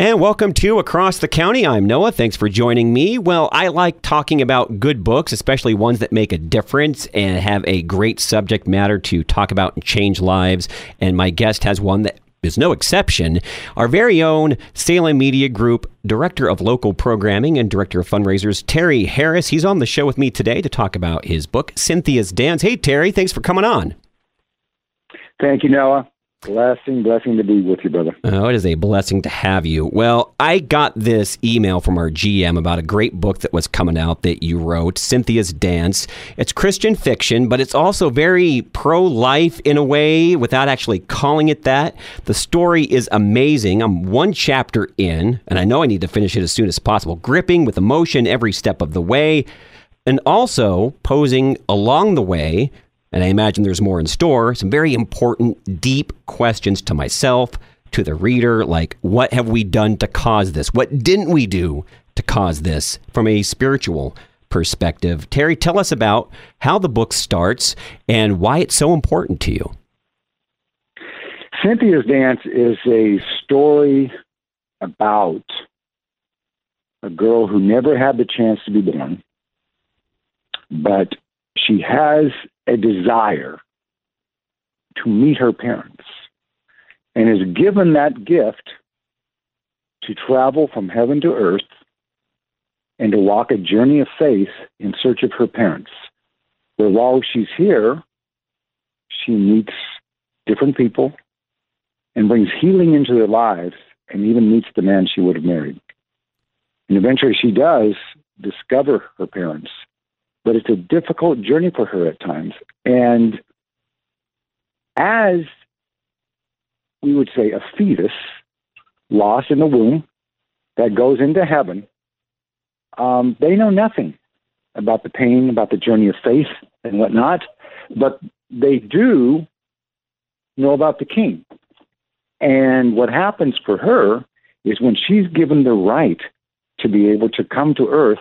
[0.00, 1.66] And welcome to Across the County.
[1.66, 2.10] I'm Noah.
[2.10, 3.18] Thanks for joining me.
[3.18, 7.62] Well, I like talking about good books, especially ones that make a difference and have
[7.66, 10.70] a great subject matter to talk about and change lives.
[11.02, 13.40] And my guest has one that is no exception.
[13.76, 19.04] Our very own Salem Media Group Director of Local Programming and Director of Fundraisers, Terry
[19.04, 19.48] Harris.
[19.48, 22.62] He's on the show with me today to talk about his book, Cynthia's Dance.
[22.62, 23.94] Hey, Terry, thanks for coming on.
[25.42, 26.08] Thank you, Noah.
[26.46, 28.16] Blessing, blessing to be with you, brother.
[28.24, 29.90] Oh, it is a blessing to have you.
[29.92, 33.98] Well, I got this email from our GM about a great book that was coming
[33.98, 36.06] out that you wrote, Cynthia's Dance.
[36.38, 41.50] It's Christian fiction, but it's also very pro life in a way without actually calling
[41.50, 41.94] it that.
[42.24, 43.82] The story is amazing.
[43.82, 46.78] I'm one chapter in, and I know I need to finish it as soon as
[46.78, 49.44] possible, gripping with emotion every step of the way,
[50.06, 52.70] and also posing along the way
[53.12, 57.50] and I imagine there's more in store, some very important, deep questions to myself,
[57.92, 60.72] to the reader, like what have we done to cause this?
[60.72, 64.16] What didn't we do to cause this from a spiritual
[64.48, 65.28] perspective?
[65.30, 67.74] Terry, tell us about how the book starts
[68.08, 69.72] and why it's so important to you.
[71.62, 74.12] Cynthia's Dance is a story
[74.80, 75.42] about
[77.02, 79.22] a girl who never had the chance to be born,
[80.70, 81.08] but
[81.56, 82.26] she has
[82.70, 83.58] a desire
[85.02, 86.04] to meet her parents
[87.14, 88.70] and is given that gift
[90.04, 91.60] to travel from heaven to earth
[92.98, 94.48] and to walk a journey of faith
[94.78, 95.90] in search of her parents.
[96.76, 98.02] Where while she's here,
[99.08, 99.72] she meets
[100.46, 101.12] different people
[102.14, 103.74] and brings healing into their lives
[104.08, 105.80] and even meets the man she would have married.
[106.88, 107.94] And eventually she does
[108.40, 109.70] discover her parents
[110.44, 112.54] but it's a difficult journey for her at times.
[112.84, 113.40] And
[114.96, 115.40] as
[117.02, 118.12] we would say, a fetus
[119.10, 120.04] lost in the womb
[120.76, 121.86] that goes into heaven,
[122.98, 124.18] um, they know nothing
[124.74, 126.46] about the pain, about the journey of faith
[126.84, 127.40] and whatnot,
[127.96, 128.20] but
[128.50, 129.46] they do
[130.56, 131.44] know about the king.
[132.40, 134.24] And what happens for her
[134.64, 136.20] is when she's given the right
[136.80, 138.18] to be able to come to earth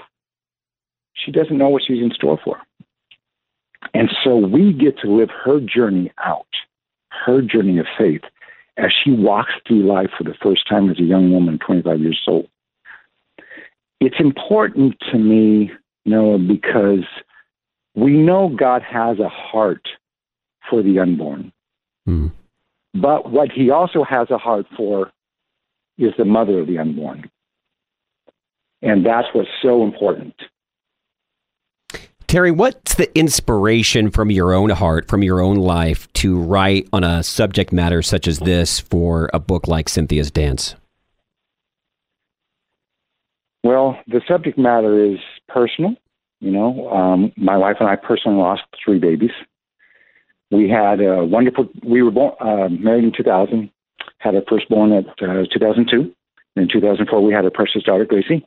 [1.24, 2.58] she doesn't know what she's in store for.
[3.94, 6.48] And so we get to live her journey out,
[7.26, 8.22] her journey of faith,
[8.78, 12.22] as she walks through life for the first time as a young woman, 25 years
[12.28, 12.48] old.
[14.00, 15.72] It's important to me,
[16.06, 17.06] Noah, because
[17.96, 19.88] we know God has a heart
[20.70, 21.52] for the unborn.
[22.08, 22.32] Mm.
[22.94, 25.12] But what he also has a heart for
[25.98, 27.30] is the mother of the unborn.
[28.82, 30.34] And that's what's so important.
[32.30, 37.04] Terry, what's the inspiration from your own heart, from your own life, to write on
[37.04, 40.76] a subject matter such as this for a book like Cynthia's Dance?
[43.64, 45.96] Well, the subject matter is personal.
[46.40, 49.32] You know, um, my wife and I personally lost three babies.
[50.52, 51.68] We had a wonderful.
[51.84, 53.72] We were born, uh, married in 2000.
[54.20, 56.14] Had our firstborn at uh, 2002.
[56.58, 58.46] In 2004, we had our precious daughter Gracie.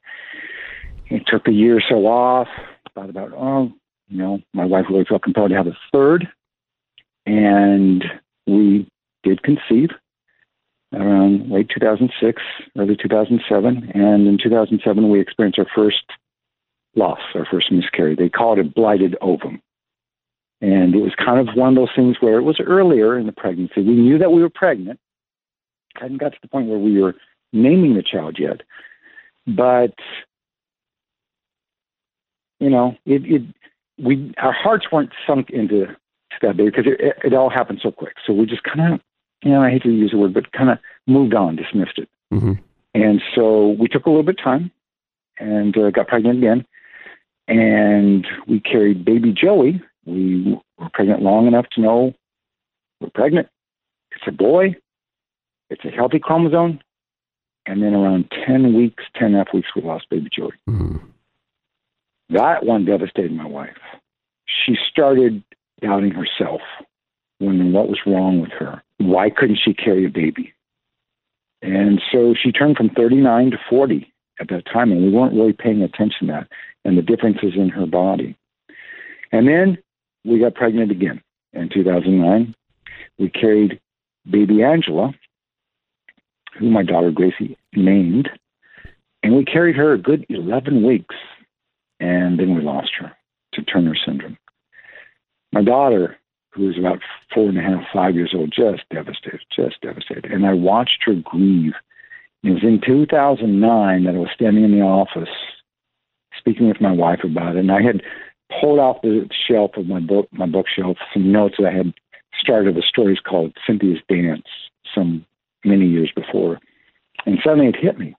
[1.11, 2.47] It took a year or so off
[2.95, 3.73] thought about, oh,
[4.09, 6.29] you know, my wife really felt compelled to have a third.
[7.27, 8.05] And
[8.47, 8.89] we
[9.23, 9.91] did conceive
[10.93, 12.43] around late 2006,
[12.77, 13.93] early 2007.
[13.95, 16.05] And in 2007, we experienced our first
[16.95, 18.19] loss, our first miscarriage.
[18.19, 19.63] They called it a blighted ovum.
[20.61, 23.33] And it was kind of one of those things where it was earlier in the
[23.33, 23.83] pregnancy.
[23.83, 25.01] We knew that we were pregnant.
[25.97, 27.15] Hadn't got to the point where we were
[27.53, 28.63] naming the child yet.
[29.47, 29.95] But
[32.63, 33.43] you know, it, it
[33.99, 35.87] we our hearts weren't sunk into
[36.43, 38.15] that baby because it, it, it all happened so quick.
[38.25, 39.01] So we just kind of,
[39.43, 40.79] you know, I hate to use the word, but kind of
[41.09, 42.09] moved on, dismissed it.
[42.33, 42.53] Mm-hmm.
[42.95, 44.71] And so we took a little bit of time
[45.39, 46.65] and uh, got pregnant again.
[47.49, 49.83] And we carried baby Joey.
[50.05, 52.15] We were pregnant long enough to know
[53.01, 53.49] we're pregnant.
[54.13, 54.77] It's a boy.
[55.69, 56.81] It's a healthy chromosome.
[57.67, 60.53] And then around 10 weeks, 10 and a half weeks, we lost baby Joey.
[60.69, 60.99] Mm-hmm.
[62.33, 63.77] That one devastated my wife.
[64.47, 65.43] She started
[65.83, 66.63] doubting herself,
[67.41, 68.83] wondering what was wrong with her.
[68.99, 70.55] Why couldn't she carry a baby?
[71.61, 75.53] And so she turned from 39 to 40 at that time, and we weren't really
[75.53, 76.49] paying attention to that
[76.85, 78.37] and the differences in her body.
[79.31, 79.79] And then
[80.25, 82.55] we got pregnant again in 2009.
[83.19, 83.79] We carried
[84.29, 85.13] baby Angela,
[86.59, 88.31] who my daughter Gracie named,
[89.23, 91.15] and we carried her a good 11 weeks
[92.03, 93.13] and then we lost her
[93.55, 94.37] to Turner syndrome.
[95.53, 96.17] My daughter,
[96.51, 96.99] who was about
[97.33, 100.27] four and a half, five years old, just devastated, just devastated.
[100.27, 101.75] And I watched her grieve
[102.43, 105.29] It was in 2009 that I was standing in the office
[106.37, 108.03] speaking with my wife about it, and I had
[108.61, 111.95] pulled off the shelf of my book, my bookshelf, some notes that I had
[112.41, 114.47] started the stories called Cynthia's Dance
[114.93, 115.25] some
[115.65, 116.59] many years before,
[117.27, 118.17] and suddenly it hit me.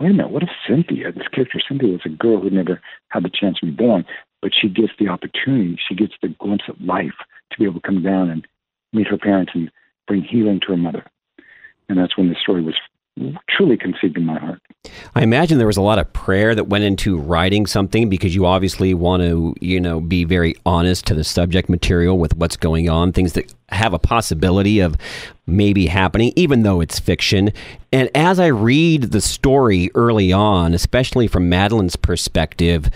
[0.00, 3.22] Wait a minute, what if Cynthia, this character Cynthia, was a girl who never had
[3.22, 4.04] the chance to be born,
[4.40, 7.14] but she gets the opportunity, she gets the glimpse of life
[7.50, 8.46] to be able to come down and
[8.92, 9.70] meet her parents and
[10.06, 11.04] bring healing to her mother.
[11.88, 12.74] And that's when the story was
[13.48, 14.60] truly conceived in my heart.
[15.14, 18.46] I imagine there was a lot of prayer that went into writing something because you
[18.46, 22.88] obviously want to, you know, be very honest to the subject material with what's going
[22.88, 24.96] on, things that have a possibility of
[25.46, 27.52] maybe happening, even though it's fiction.
[27.92, 32.90] And as I read the story early on, especially from Madeline's perspective,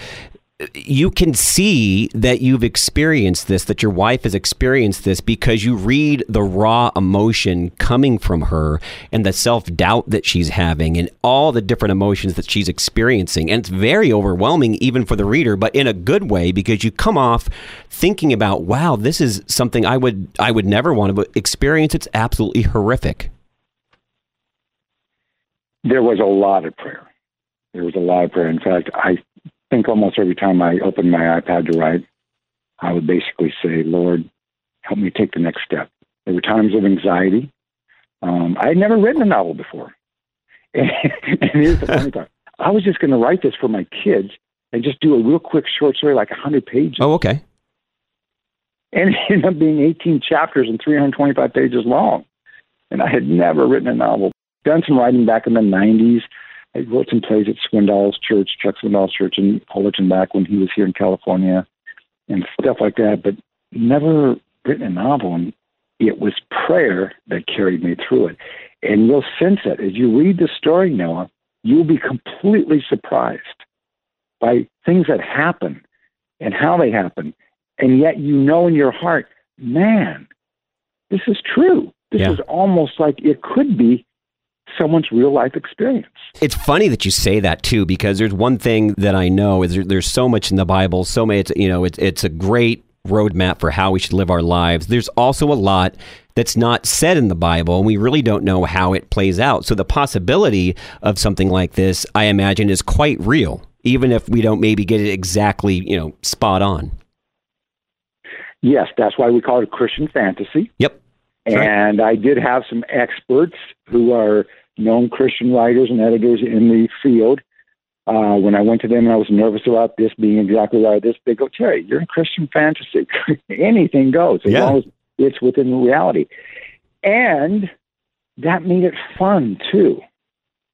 [0.74, 5.76] you can see that you've experienced this, that your wife has experienced this because you
[5.76, 8.80] read the raw emotion coming from her
[9.12, 13.50] and the self doubt that she's having and all the different emotions that she's experiencing.
[13.50, 16.90] And it's very overwhelming, even for the reader, but in a good way because you
[16.90, 17.50] come off
[17.90, 21.94] thinking about, wow, this is something I would I would never want to experience.
[21.94, 23.30] It's absolutely horrific.
[25.84, 27.06] There was a lot of prayer.
[27.74, 28.48] There was a lot of prayer.
[28.48, 29.18] In fact, I
[29.70, 32.06] think almost every time I opened my iPad to write,
[32.80, 34.28] I would basically say, Lord,
[34.82, 35.90] help me take the next step.
[36.24, 37.50] There were times of anxiety.
[38.22, 39.94] Um, I had never written a novel before.
[40.74, 40.90] And,
[41.40, 42.30] and here's the funny part.
[42.58, 44.30] I was just going to write this for my kids
[44.72, 46.98] and just do a real quick short story, like 100 pages.
[47.00, 47.42] Oh, okay.
[48.92, 52.24] And it ended up being 18 chapters and 325 pages long.
[52.90, 54.32] And I had never written a novel.
[54.64, 56.22] Done some writing back in the 90s.
[56.76, 60.56] I wrote some plays at Swindoll's Church, Chuck Swindoll's Church in Fullerton back when he
[60.56, 61.66] was here in California
[62.28, 63.34] and stuff like that, but
[63.72, 64.36] never
[64.66, 65.34] written a novel.
[65.34, 65.52] And
[65.98, 66.34] it was
[66.66, 68.36] prayer that carried me through it.
[68.82, 71.30] And you'll sense that as you read the story, Noah,
[71.62, 73.42] you'll be completely surprised
[74.38, 75.82] by things that happen
[76.40, 77.34] and how they happen.
[77.78, 80.28] And yet you know in your heart, man,
[81.10, 81.92] this is true.
[82.12, 82.32] This yeah.
[82.32, 84.04] is almost like it could be
[84.78, 86.06] someone's real life experience.
[86.40, 89.74] It's funny that you say that too, because there's one thing that I know is
[89.74, 91.40] there, there's so much in the Bible, so many.
[91.40, 94.88] It's you know, it's it's a great roadmap for how we should live our lives.
[94.88, 95.94] There's also a lot
[96.34, 99.64] that's not said in the Bible, and we really don't know how it plays out.
[99.64, 104.42] So the possibility of something like this, I imagine, is quite real, even if we
[104.42, 106.92] don't maybe get it exactly, you know, spot on.
[108.60, 110.70] Yes, that's why we call it Christian fantasy.
[110.78, 111.00] Yep.
[111.46, 113.56] And I did have some experts
[113.88, 114.46] who are
[114.76, 117.40] known Christian writers and editors in the field.
[118.06, 121.02] Uh, when I went to them and I was nervous about this being exactly like
[121.02, 123.06] this, they go, Terry, you're in Christian fantasy.
[123.50, 124.64] Anything goes as yeah.
[124.64, 124.84] long as
[125.18, 126.26] it's within reality.
[127.02, 127.70] And
[128.38, 130.00] that made it fun too.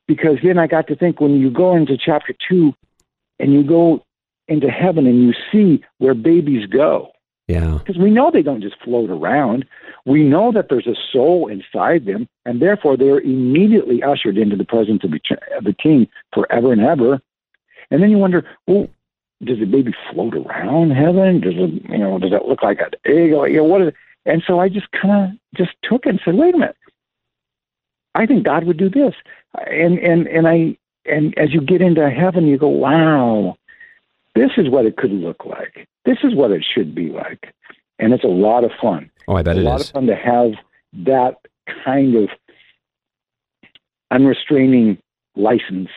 [0.07, 2.75] Because then I got to think when you go into chapter two
[3.39, 4.05] and you go
[4.49, 7.13] into heaven and you see where babies go.
[7.49, 7.79] Yeah.
[7.79, 9.65] Because we know they don't just float around.
[10.07, 14.57] We know that there's a soul inside them, and therefore they are immediately ushered into
[14.57, 15.21] the presence of the,
[15.57, 17.21] of the king forever and ever.
[17.91, 18.89] And then you wonder, well,
[19.45, 21.41] does the baby float around heaven?
[21.41, 23.31] Does it, you know, does it look like an egg?
[23.31, 23.95] You know, what is it?
[24.25, 26.77] And so I just kind of just took it and said, wait a minute.
[28.15, 29.15] I think God would do this.
[29.67, 33.57] And, and, and I, and as you get into heaven, you go, wow,
[34.35, 35.87] this is what it could look like.
[36.05, 37.55] This is what it should be like.
[37.99, 39.11] And it's a lot of fun.
[39.29, 39.89] Oh, I bet it's it a lot is.
[39.89, 40.53] of fun to have
[41.05, 41.37] that
[41.85, 42.29] kind of
[44.11, 44.99] unrestraining
[45.37, 45.91] license.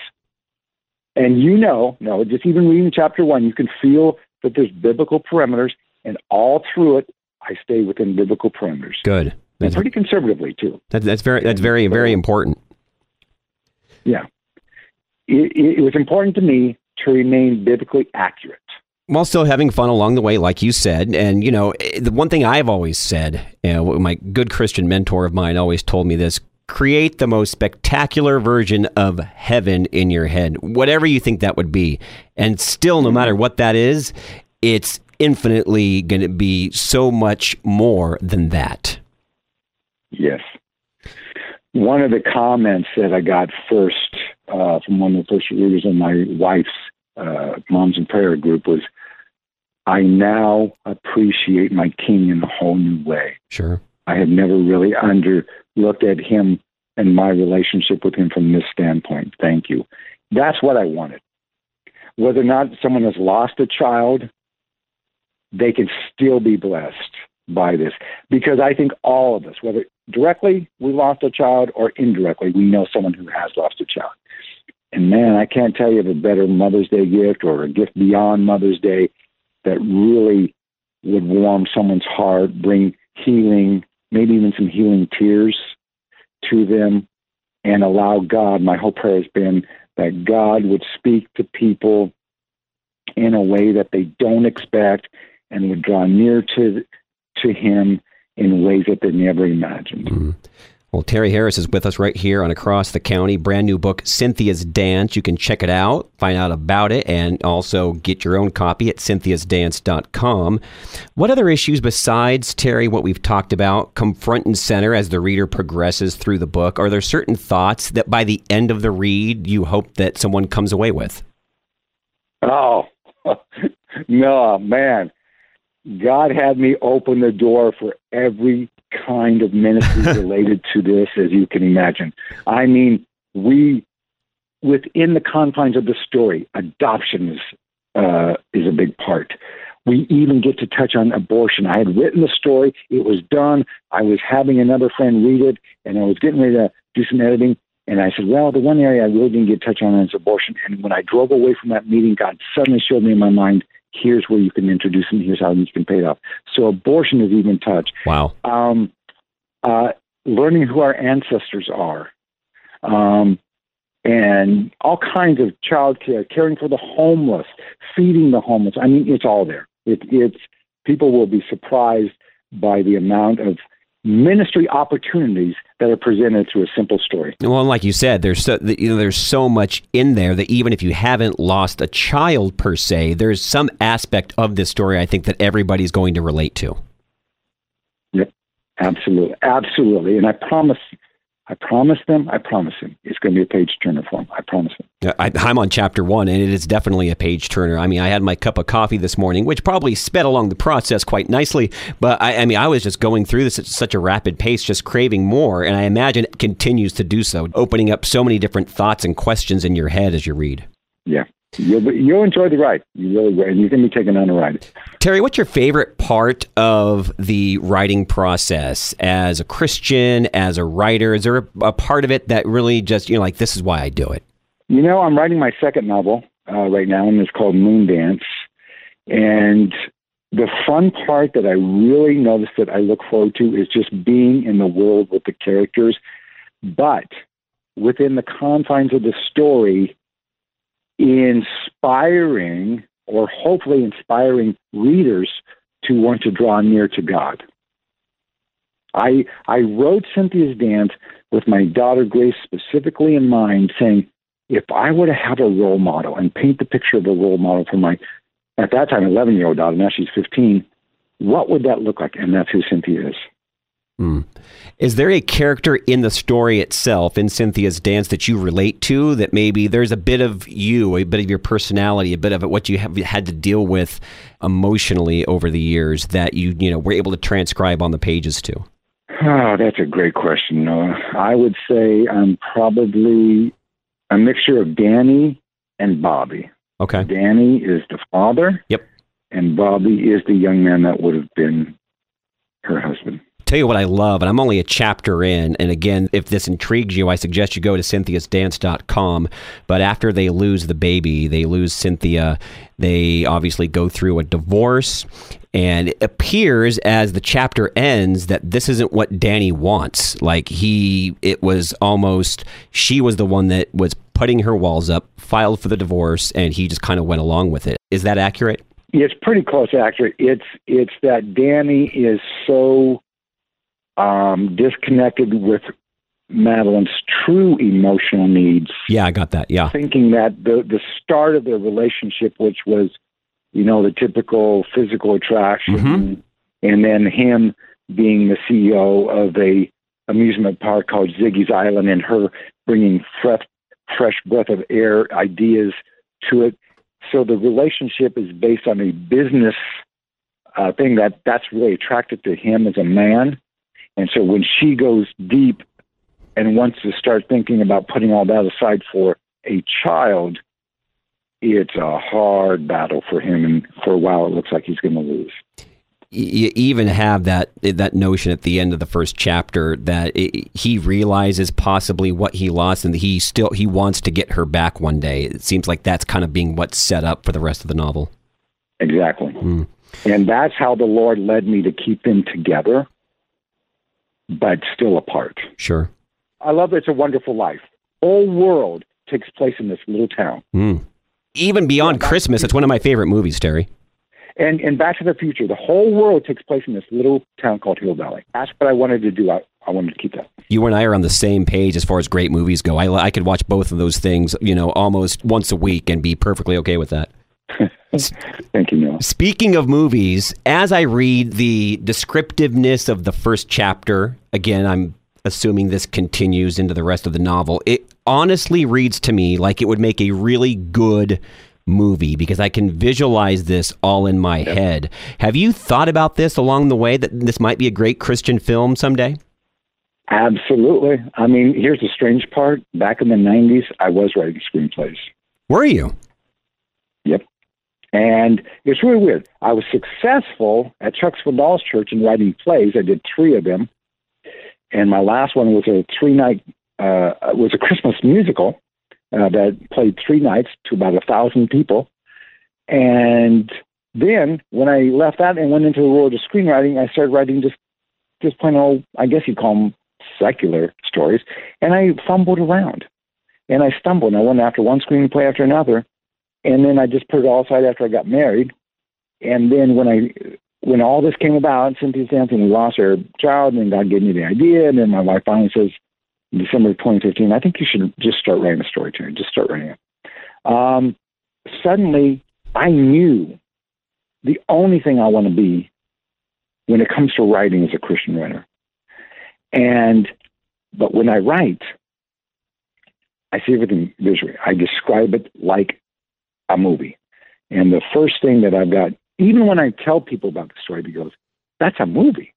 [1.16, 5.22] And you know, no, just even reading chapter one, you can feel that there's biblical
[5.22, 5.72] parameters,
[6.04, 7.10] and all through it,
[7.42, 8.96] I stay within biblical parameters.
[9.04, 9.34] Good.
[9.60, 10.82] That's and pretty conservatively too.
[10.90, 12.58] That, that's very that's very very important.
[14.04, 14.26] Yeah,
[15.28, 18.60] it, it was important to me to remain biblically accurate
[19.08, 21.14] while still having fun along the way, like you said.
[21.14, 25.26] And, you know, the one thing I've always said, you know, my good Christian mentor
[25.26, 30.26] of mine always told me this create the most spectacular version of heaven in your
[30.26, 32.00] head, whatever you think that would be.
[32.36, 34.14] And still, no matter what that is,
[34.64, 38.98] it's infinitely going to be so much more than that.
[40.10, 40.42] Yes.
[41.74, 44.16] One of the comments that I got first
[44.48, 46.70] uh, from one of the first readers in my wife's
[47.18, 48.82] uh, Moms in Prayer group was
[49.86, 53.38] I now appreciate my king in a whole new way.
[53.50, 53.82] Sure.
[54.08, 55.46] I had never really under
[55.76, 56.60] looked at him
[56.98, 59.36] and my relationship with him from this standpoint.
[59.40, 59.86] Thank you.
[60.32, 61.22] That's what I wanted.
[62.16, 64.30] Whether or not someone has lost a child,
[65.52, 67.16] they can still be blessed
[67.48, 67.94] by this.
[68.30, 72.64] Because I think all of us, whether directly we lost a child or indirectly we
[72.64, 74.14] know someone who has lost a child.
[74.92, 77.94] And man, I can't tell you of a better Mother's Day gift or a gift
[77.96, 79.10] beyond Mother's Day
[79.64, 80.56] that really
[81.04, 85.58] would warm someone's heart, bring healing, maybe even some healing tears
[86.50, 87.08] to them,
[87.64, 88.62] and allow God.
[88.62, 89.66] My whole prayer has been
[89.98, 92.14] that God would speak to people
[93.16, 95.08] in a way that they don't expect
[95.52, 96.84] and would draw near to
[97.38, 98.02] to Him
[98.38, 100.08] in ways that they never imagined.
[100.08, 100.32] Mm-hmm.
[100.96, 103.36] Well, Terry Harris is with us right here on Across the County.
[103.36, 105.14] Brand new book, Cynthia's Dance.
[105.14, 108.88] You can check it out, find out about it, and also get your own copy
[108.88, 110.62] at cynthiasdance.com.
[111.16, 115.20] What other issues besides, Terry, what we've talked about, come front and center as the
[115.20, 116.80] reader progresses through the book?
[116.80, 120.48] Are there certain thoughts that by the end of the read you hope that someone
[120.48, 121.24] comes away with?
[122.42, 122.86] Oh,
[124.08, 125.12] no, man.
[126.02, 128.72] God had me open the door for every
[129.06, 132.14] kind of ministry related to this, as you can imagine.
[132.48, 133.86] I mean, we,
[134.62, 137.40] within the confines of the story, adoption is,
[137.96, 139.34] uh, is a big part.
[139.86, 141.68] We even get to touch on abortion.
[141.68, 143.66] I had written the story, it was done.
[143.92, 147.22] I was having another friend read it, and I was getting ready to do some
[147.22, 147.58] editing.
[147.88, 150.56] And I said, well, the one area I really didn't get touch on is abortion.
[150.66, 153.64] And when I drove away from that meeting, God suddenly showed me in my mind
[154.02, 156.18] here's where you can introduce them, here's how you can pay it off.
[156.54, 157.94] So abortion is even touched.
[158.06, 158.34] Wow.
[158.44, 158.92] Um,
[159.64, 159.90] uh,
[160.26, 162.10] learning who our ancestors are,
[162.84, 163.40] um,
[164.04, 167.48] and all kinds of child care, caring for the homeless,
[167.96, 168.76] feeding the homeless.
[168.80, 169.68] I mean, it's all there.
[169.86, 170.38] It, it's
[170.86, 172.14] people will be surprised
[172.54, 173.58] by the amount of
[174.06, 177.36] ministry opportunities that are presented through a simple story.
[177.42, 180.72] Well, like you said, there's so, you know there's so much in there that even
[180.72, 185.06] if you haven't lost a child per se, there's some aspect of this story I
[185.06, 186.78] think that everybody's going to relate to.
[188.14, 188.32] Yep,
[188.80, 190.78] absolutely, absolutely, and I promise
[191.48, 194.28] I promise them, I promise him, it's going to be a page turner for him.
[194.36, 194.88] I promise him.
[195.02, 197.78] Yeah, I, am on chapter one, and it is definitely a page turner.
[197.78, 200.56] I mean, I had my cup of coffee this morning, which probably sped along the
[200.56, 201.72] process quite nicely.
[202.00, 204.64] But I, I mean, I was just going through this at such a rapid pace,
[204.64, 205.64] just craving more.
[205.64, 209.16] And I imagine it continues to do so, opening up so many different thoughts and
[209.16, 210.68] questions in your head as you read.
[211.06, 211.26] Yeah.
[211.58, 212.84] You'll, you'll enjoy the ride.
[212.94, 213.46] You really will.
[213.46, 214.66] And you're going to be taken on a ride.
[215.00, 221.14] Terry, what's your favorite part of the writing process as a Christian, as a writer?
[221.14, 223.64] Is there a, a part of it that really just, you know, like, this is
[223.64, 224.24] why I do it?
[224.68, 228.24] You know, I'm writing my second novel uh, right now, and it's called Moon Dance.
[229.08, 229.74] And
[230.32, 234.44] the fun part that I really notice that I look forward to is just being
[234.44, 235.98] in the world with the characters.
[236.64, 237.06] But
[237.76, 239.96] within the confines of the story,
[240.98, 245.30] inspiring or hopefully inspiring readers
[245.84, 247.44] to want to draw near to God.
[248.94, 250.92] I I wrote Cynthia's Dance
[251.32, 254.08] with my daughter Grace specifically in mind, saying
[254.50, 257.38] if I were to have a role model and paint the picture of a role
[257.38, 257.98] model for my
[258.58, 260.66] at that time 11 year old daughter, now she's 15,
[261.20, 262.16] what would that look like?
[262.16, 263.16] And that's who Cynthia is.
[263.98, 264.22] Hmm.
[264.78, 269.16] Is there a character in the story itself, in Cynthia's dance, that you relate to?
[269.16, 272.44] That maybe there's a bit of you, a bit of your personality, a bit of
[272.44, 274.02] what you have had to deal with
[274.44, 278.42] emotionally over the years that you you know were able to transcribe on the pages
[278.42, 278.54] to?
[279.22, 281.00] Oh, that's a great question, Noah.
[281.18, 283.54] I would say I'm probably
[284.10, 285.42] a mixture of Danny
[285.80, 286.50] and Bobby.
[286.82, 287.06] Okay.
[287.06, 288.64] Danny is the father.
[288.68, 288.86] Yep.
[289.32, 291.78] And Bobby is the young man that would have been
[292.64, 293.22] her husband.
[293.46, 295.56] Tell you what I love, and I'm only a chapter in.
[295.58, 299.30] And again, if this intrigues you, I suggest you go to cynthiasdance.com.
[299.68, 302.40] But after they lose the baby, they lose Cynthia.
[302.80, 305.06] They obviously go through a divorce.
[305.54, 310.20] And it appears as the chapter ends that this isn't what Danny wants.
[310.24, 315.08] Like he, it was almost, she was the one that was putting her walls up,
[315.18, 317.78] filed for the divorce, and he just kind of went along with it.
[317.92, 318.64] Is that accurate?
[318.92, 320.16] It's pretty close accurate.
[320.20, 323.02] It's it's that Danny is so
[323.98, 325.62] um, disconnected with
[326.30, 326.90] Madeline's
[327.26, 328.72] true emotional needs.
[328.90, 329.50] Yeah, I got that.
[329.50, 329.70] Yeah.
[329.70, 332.90] Thinking that the the start of their relationship, which was,
[333.54, 336.14] you know, the typical physical attraction, mm-hmm.
[336.64, 337.54] and then him
[337.94, 339.72] being the CEO of a
[340.08, 342.30] amusement park called Ziggy's Island, and her
[342.66, 343.44] bringing fresh
[343.96, 345.74] fresh breath of air ideas
[346.30, 346.58] to it.
[347.12, 349.56] So the relationship is based on a business
[350.58, 353.40] uh, thing that that's really attractive to him as a man
[353.98, 355.64] and so when she goes deep
[356.36, 360.40] and wants to start thinking about putting all that aside for a child,
[361.42, 363.46] it's a hard battle for him.
[363.46, 365.32] And for a while, it looks like he's going to lose.
[366.12, 370.50] you even have that that notion at the end of the first chapter that it,
[370.54, 374.80] he realizes possibly what he lost and he still he wants to get her back
[374.80, 375.24] one day.
[375.24, 377.74] It seems like that's kind of being what's set up for the rest of the
[377.76, 378.12] novel.
[378.80, 379.32] Exactly.
[379.34, 379.68] Mm.
[380.04, 382.88] And that's how the Lord led me to keep them together,
[384.30, 385.40] but still apart.
[385.58, 385.90] Sure.
[386.42, 387.62] I love It's a Wonderful Life.
[388.02, 390.44] Whole world takes place in this little town.
[390.56, 390.86] Mm.
[391.34, 393.68] Even beyond yeah, Christmas, it's one of my favorite movies, Terry.
[394.38, 397.60] And and Back to the Future, the whole world takes place in this little town
[397.60, 398.24] called Hill Valley.
[398.34, 399.32] That's what I wanted to do.
[399.32, 400.30] I, I wanted to keep that.
[400.50, 402.78] You and I are on the same page as far as great movies go.
[402.78, 406.04] I, I could watch both of those things, you know, almost once a week and
[406.04, 407.12] be perfectly okay with that.
[407.52, 409.00] Thank you, Neil.
[409.02, 415.70] Speaking of movies, as I read the descriptiveness of the first chapter, again, I'm assuming
[415.70, 417.62] this continues into the rest of the novel.
[417.66, 421.20] It honestly reads to me like it would make a really good
[421.66, 424.58] movie because I can visualize this all in my yep.
[424.58, 424.90] head.
[425.20, 428.40] Have you thought about this along the way that this might be a great Christian
[428.40, 429.18] film someday?
[430.10, 431.04] Absolutely.
[431.16, 432.62] I mean, here's the strange part.
[432.76, 434.98] Back in the 90s, I was writing screenplays.
[435.50, 435.96] Were you?
[437.96, 439.30] And it's really weird.
[439.42, 442.74] I was successful at Chuck Swindoll's church in writing plays.
[442.76, 443.70] I did three of them.
[444.74, 446.44] And my last one was a three night,
[446.78, 448.60] uh, was a Christmas musical
[449.14, 451.88] uh, that played three nights to about a thousand people.
[452.68, 453.50] And
[453.94, 457.42] then when I left that and went into the world of screenwriting, I started writing
[457.42, 457.56] just
[458.22, 459.76] just plain old, I guess you'd call them
[460.20, 461.22] secular stories.
[461.62, 462.84] And I fumbled around
[463.48, 464.14] and I stumbled.
[464.14, 465.86] And I went after one screenplay after another.
[466.46, 468.54] And then I just put it all aside after I got married.
[469.20, 473.56] And then when I when all this came about, Cynthia's dancing, we lost our child,
[473.56, 474.70] and God gave me the idea.
[474.70, 475.70] And then my wife finally says,
[476.32, 479.14] in December of 2015, I think you should just start writing a story, Terry.
[479.14, 479.80] Just start writing it.
[480.44, 480.96] Um,
[481.64, 482.24] suddenly,
[482.56, 483.40] I knew
[484.24, 485.70] the only thing I want to be
[486.66, 488.46] when it comes to writing is a Christian writer.
[489.52, 490.08] And,
[490.74, 491.62] but when I write,
[493.32, 494.34] I see everything visually.
[494.44, 495.80] I describe it like
[496.50, 496.98] a movie.
[497.52, 500.84] And the first thing that I've got, even when I tell people about the story,
[500.84, 501.12] he goes,
[501.60, 502.34] that's a movie.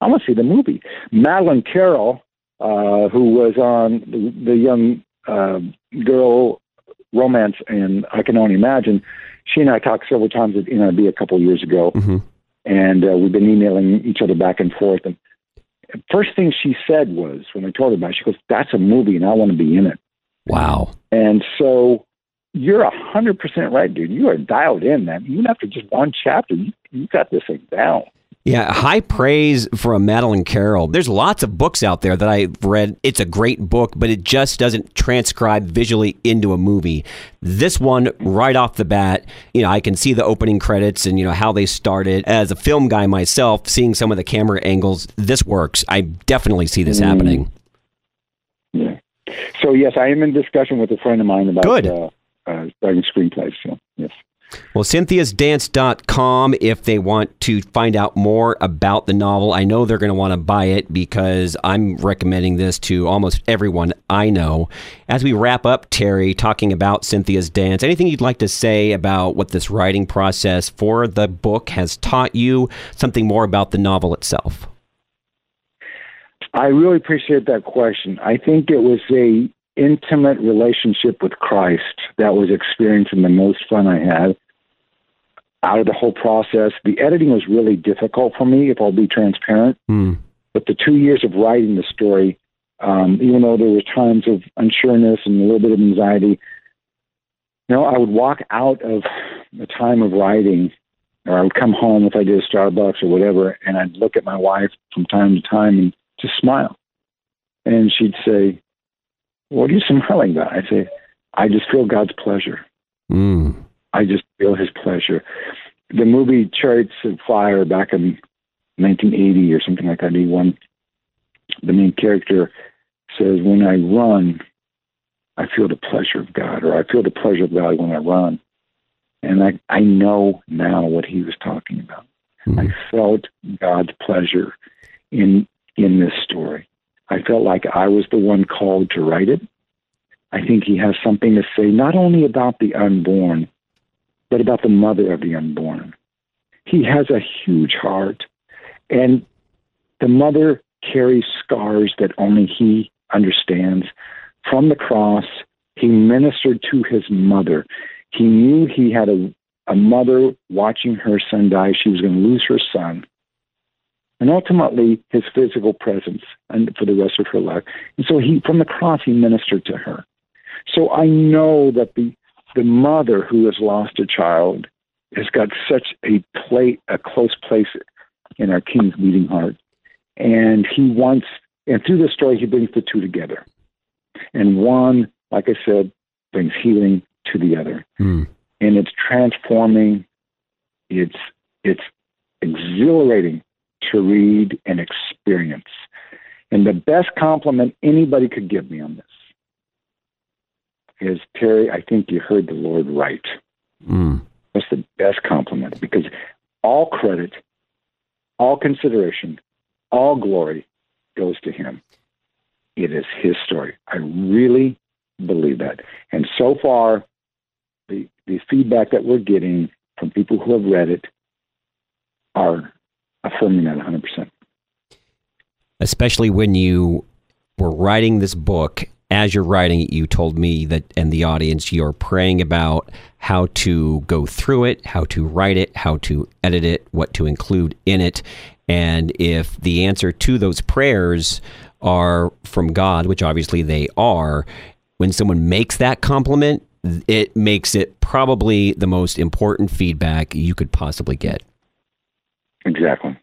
[0.00, 0.80] I want to see the movie.
[1.10, 2.22] Madeline Carroll
[2.60, 5.60] uh, who was on the, the young uh,
[6.04, 6.60] girl
[7.12, 9.02] romance, and I can only imagine.
[9.44, 12.16] She and I talked several times at NRB a couple of years ago, mm-hmm.
[12.64, 15.02] and uh, we've been emailing each other back and forth.
[15.04, 15.16] And
[16.10, 18.78] first thing she said was, when I told her about it, she goes, "That's a
[18.78, 19.98] movie, and I want to be in it."
[20.46, 20.94] Wow!
[21.12, 22.06] And so
[22.52, 24.10] you're a hundred percent right, dude.
[24.10, 25.24] You are dialed in, man.
[25.28, 28.04] Even after just one chapter, you, you got this thing down.
[28.44, 30.86] Yeah, high praise from Madeline Carroll.
[30.86, 32.96] There's lots of books out there that I've read.
[33.02, 37.04] It's a great book, but it just doesn't transcribe visually into a movie.
[37.42, 41.18] This one, right off the bat, you know, I can see the opening credits and,
[41.18, 42.24] you know, how they started.
[42.26, 45.84] As a film guy myself, seeing some of the camera angles, this works.
[45.86, 47.04] I definitely see this mm.
[47.04, 47.52] happening.
[48.72, 48.98] Yeah.
[49.60, 51.86] So, yes, I am in discussion with a friend of mine about Good.
[51.86, 52.08] Uh,
[52.48, 53.52] uh, starting screenplays.
[53.64, 54.10] So, yes.
[54.74, 59.52] Well, cynthiasdance.com if they want to find out more about the novel.
[59.52, 63.42] I know they're going to want to buy it because I'm recommending this to almost
[63.46, 64.68] everyone I know.
[65.08, 69.36] As we wrap up, Terry, talking about Cynthia's Dance, anything you'd like to say about
[69.36, 74.14] what this writing process for the book has taught you, something more about the novel
[74.14, 74.66] itself?
[76.54, 78.18] I really appreciate that question.
[78.20, 81.82] I think it was a intimate relationship with Christ
[82.18, 84.36] that was experiencing the most fun I had
[85.62, 86.72] out of the whole process.
[86.84, 89.78] The editing was really difficult for me, if I'll be transparent.
[89.90, 90.18] Mm.
[90.52, 92.38] But the two years of writing the story,
[92.80, 96.38] um, even though there were times of unsureness and a little bit of anxiety,
[97.68, 99.02] you know, I would walk out of
[99.52, 100.72] the time of writing,
[101.26, 104.16] or I would come home if I did a Starbucks or whatever, and I'd look
[104.16, 106.76] at my wife from time to time and just smile.
[107.64, 108.62] And she'd say,
[109.50, 110.52] what are you smiling about?
[110.52, 110.88] I say,
[111.34, 112.64] I just feel God's pleasure.
[113.10, 113.64] Mm.
[113.92, 115.24] I just feel His pleasure.
[115.90, 118.18] The movie Chariots of Fire back in
[118.76, 120.56] 1980 or something like that, 81,
[121.62, 122.52] the main character
[123.16, 124.40] says, When I run,
[125.36, 127.98] I feel the pleasure of God, or I feel the pleasure of God when I
[127.98, 128.40] run.
[129.22, 132.06] And I, I know now what he was talking about.
[132.46, 132.60] Mm.
[132.70, 133.26] I felt
[133.60, 134.54] God's pleasure
[135.10, 136.68] in in this story.
[137.10, 139.40] I felt like I was the one called to write it.
[140.32, 143.48] I think he has something to say not only about the unborn,
[144.30, 145.94] but about the mother of the unborn.
[146.64, 148.24] He has a huge heart,
[148.90, 149.24] and
[150.00, 153.86] the mother carries scars that only he understands.
[154.50, 155.24] From the cross,
[155.76, 157.64] he ministered to his mother.
[158.10, 159.34] He knew he had a,
[159.66, 161.72] a mother watching her son die.
[161.72, 163.06] She was going to lose her son.
[164.20, 167.62] And ultimately, his physical presence and for the rest of her life.
[167.96, 170.04] And so he, from the cross, he ministered to her.
[170.66, 172.12] So I know that the,
[172.56, 174.66] the mother who has lost a child
[175.14, 177.68] has got such a play, a close place
[178.38, 179.56] in our King's beating heart.
[180.16, 181.26] And he wants,
[181.66, 183.46] and through this story, he brings the two together.
[184.34, 185.92] And one, like I said,
[186.32, 187.02] brings healing
[187.32, 187.86] to the other.
[188.00, 188.26] Mm.
[188.60, 190.04] And it's transforming,
[190.90, 191.16] it's,
[191.62, 191.82] it's
[192.42, 193.42] exhilarating
[193.92, 195.64] to read and experience.
[196.50, 199.04] And the best compliment anybody could give me on this
[201.00, 203.24] is Terry, I think you heard the Lord right.
[203.88, 204.22] Mm.
[204.54, 206.04] That's the best compliment because
[206.62, 207.34] all credit,
[208.38, 209.40] all consideration,
[209.92, 210.66] all glory
[211.16, 211.82] goes to Him.
[212.76, 213.76] It is His story.
[213.86, 214.78] I really
[215.24, 215.80] believe that.
[216.12, 217.04] And so far,
[217.88, 221.04] the, the feedback that we're getting from people who have read it
[222.34, 222.72] are
[223.24, 224.28] affirming that 100%.
[225.80, 227.04] Especially when you
[227.58, 231.72] were writing this book, as you're writing it, you told me that, and the audience,
[231.72, 236.64] you're praying about how to go through it, how to write it, how to edit
[236.64, 238.22] it, what to include in it.
[238.68, 241.40] And if the answer to those prayers
[241.80, 244.44] are from God, which obviously they are,
[244.98, 246.62] when someone makes that compliment,
[247.06, 251.42] it makes it probably the most important feedback you could possibly get.
[252.68, 253.18] Exactly.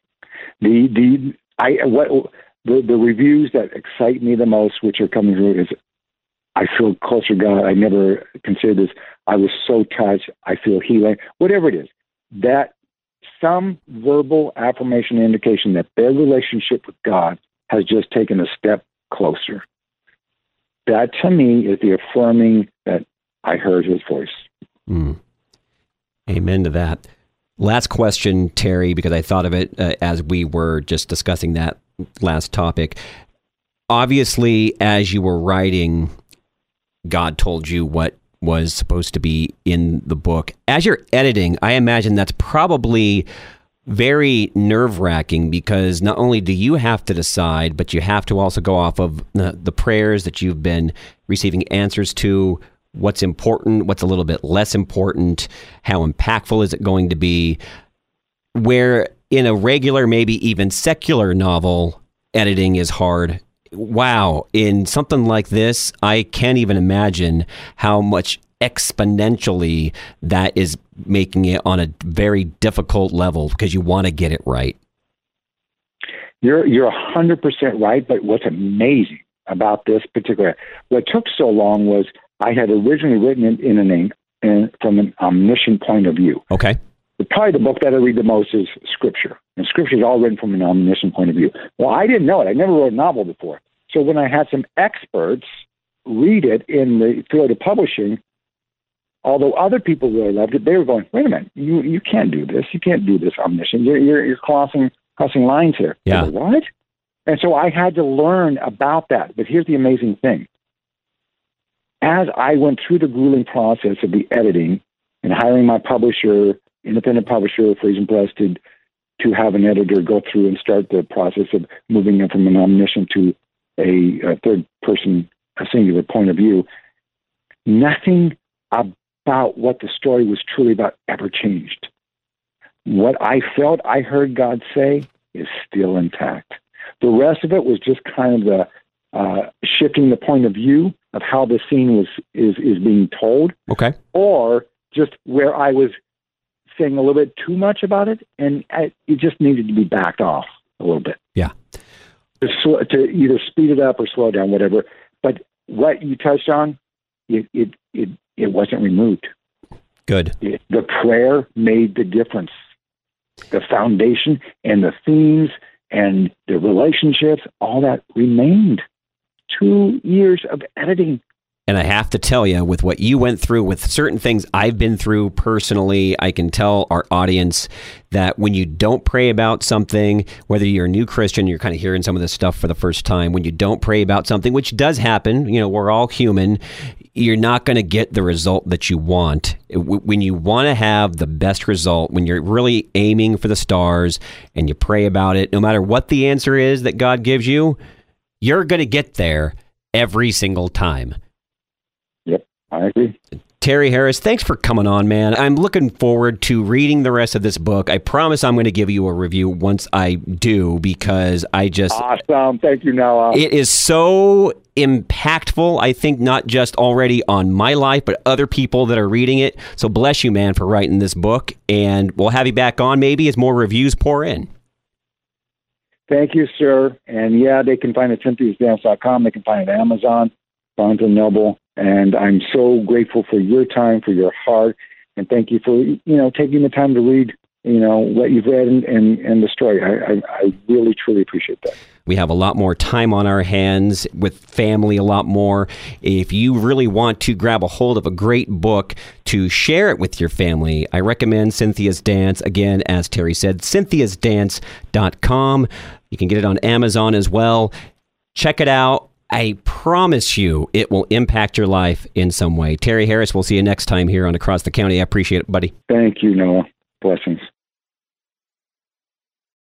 [0.62, 2.10] The the I what
[2.66, 5.68] the the reviews that excite me the most, which are coming through, is
[6.56, 7.66] I feel closer to God.
[7.66, 8.96] I never considered this.
[9.28, 10.30] I was so touched.
[10.46, 11.18] I feel healing.
[11.38, 11.88] Whatever it is,
[12.32, 12.74] that
[13.42, 19.64] some verbal affirmation indication that their relationship with God has just taken a step closer.
[20.88, 23.06] That to me is the affirming that
[23.44, 24.30] I heard His voice.
[24.90, 25.20] Mm.
[26.30, 27.08] Amen to that.
[27.58, 31.78] Last question, Terry, because I thought of it uh, as we were just discussing that
[32.22, 32.98] last topic.
[33.90, 36.10] Obviously, as you were writing,
[37.08, 40.52] God told you what was supposed to be in the book.
[40.68, 43.26] As you're editing, I imagine that's probably
[43.88, 48.40] very nerve wracking because not only do you have to decide, but you have to
[48.40, 50.92] also go off of the, the prayers that you've been
[51.28, 52.60] receiving answers to
[52.96, 55.48] what's important, what's a little bit less important,
[55.84, 57.58] how impactful is it going to be.
[58.54, 62.02] Where in a regular, maybe even secular novel,
[62.34, 63.42] editing is hard.
[63.72, 71.46] Wow, in something like this, I can't even imagine how much exponentially that is making
[71.46, 74.78] it on a very difficult level because you want to get it right.
[76.42, 80.56] You're you're hundred percent right, but what's amazing about this particular
[80.90, 82.06] what took so long was
[82.40, 86.42] I had originally written it in an ink and from an omniscient point of view.
[86.52, 86.78] Okay.
[87.18, 90.20] But probably the book that I read the most is Scripture, and Scripture is all
[90.20, 91.50] written from an omniscient point of view.
[91.78, 92.48] Well, I didn't know it.
[92.48, 93.62] I never wrote a novel before.
[93.90, 95.46] So when I had some experts
[96.06, 98.20] read it in the field of publishing,
[99.24, 102.32] although other people really loved it, they were going, "Wait a minute, you you can't
[102.32, 102.66] do this.
[102.74, 103.84] You can't do this omniscient.
[103.84, 106.26] You're you're, you're crossing crossing lines here." Yeah.
[106.26, 106.64] what?
[107.26, 109.36] And so I had to learn about that.
[109.36, 110.48] But here's the amazing thing:
[112.06, 114.80] as I went through the grueling process of the editing
[115.24, 118.54] and hiring my publisher, independent publisher, Friesen Press, to,
[119.22, 122.58] to have an editor go through and start the process of moving them from an
[122.58, 123.34] omniscient to
[123.80, 125.28] a, a third person,
[125.60, 126.64] a singular point of view,
[127.66, 128.38] nothing
[128.72, 131.88] about what the story was truly about ever changed.
[132.84, 136.54] What I felt I heard God say is still intact.
[137.02, 138.68] The rest of it was just kind of the
[139.16, 143.54] uh, shifting the point of view of how the scene was is is being told,
[143.72, 143.94] Okay.
[144.14, 145.92] or just where I was
[146.78, 149.86] saying a little bit too much about it, and I, it just needed to be
[149.86, 150.46] backed off
[150.80, 151.18] a little bit.
[151.34, 151.52] Yeah.
[152.42, 154.84] To, slow, to either speed it up or slow down, whatever.
[155.24, 156.78] But what you touched on,
[157.30, 159.26] it it it, it wasn't removed.
[160.06, 160.36] Good.
[160.42, 162.52] It, the prayer made the difference.
[163.52, 165.50] The foundation and the themes
[165.92, 168.82] and the relationships, all that remained.
[169.60, 171.22] Two years of editing.
[171.68, 174.78] And I have to tell you, with what you went through, with certain things I've
[174.78, 177.68] been through personally, I can tell our audience
[178.12, 181.82] that when you don't pray about something, whether you're a new Christian, you're kind of
[181.82, 184.54] hearing some of this stuff for the first time, when you don't pray about something,
[184.54, 186.60] which does happen, you know, we're all human,
[187.16, 189.56] you're not going to get the result that you want.
[189.72, 194.20] When you want to have the best result, when you're really aiming for the stars
[194.54, 197.76] and you pray about it, no matter what the answer is that God gives you,
[198.46, 199.56] you're going to get there
[199.94, 201.16] every single time.
[202.26, 203.20] Yep, I agree.
[203.60, 205.34] Terry Harris, thanks for coming on, man.
[205.34, 207.90] I'm looking forward to reading the rest of this book.
[207.90, 212.00] I promise I'm going to give you a review once I do because I just.
[212.00, 212.60] Awesome.
[212.60, 213.36] Thank you, Noah.
[213.36, 218.86] It is so impactful, I think, not just already on my life, but other people
[218.86, 219.58] that are reading it.
[219.76, 221.54] So bless you, man, for writing this book.
[221.68, 224.48] And we'll have you back on maybe as more reviews pour in.
[226.08, 226.98] Thank you, sir.
[227.08, 229.24] And yeah, they can find it at cynthiasdance.com.
[229.24, 230.32] They can find it at Amazon,
[230.78, 231.58] Barnes and Noble.
[231.78, 234.78] And I'm so grateful for your time, for your heart,
[235.18, 237.34] and thank you for you know taking the time to read
[237.66, 239.82] you know what you've read and, and, and the story.
[239.82, 241.74] I, I, I really truly appreciate that.
[242.06, 245.68] We have a lot more time on our hands with family, a lot more.
[246.04, 248.94] If you really want to grab a hold of a great book
[249.26, 252.42] to share it with your family, I recommend Cynthia's Dance.
[252.42, 255.68] Again, as Terry said, cynthiasdance.com.
[256.12, 257.74] You can get it on Amazon as well.
[258.36, 259.10] Check it out.
[259.32, 262.76] I promise you it will impact your life in some way.
[262.76, 265.00] Terry Harris, we'll see you next time here on Across the County.
[265.00, 265.74] I appreciate it, buddy.
[265.90, 266.66] Thank you, Noah.
[267.02, 267.40] Blessings.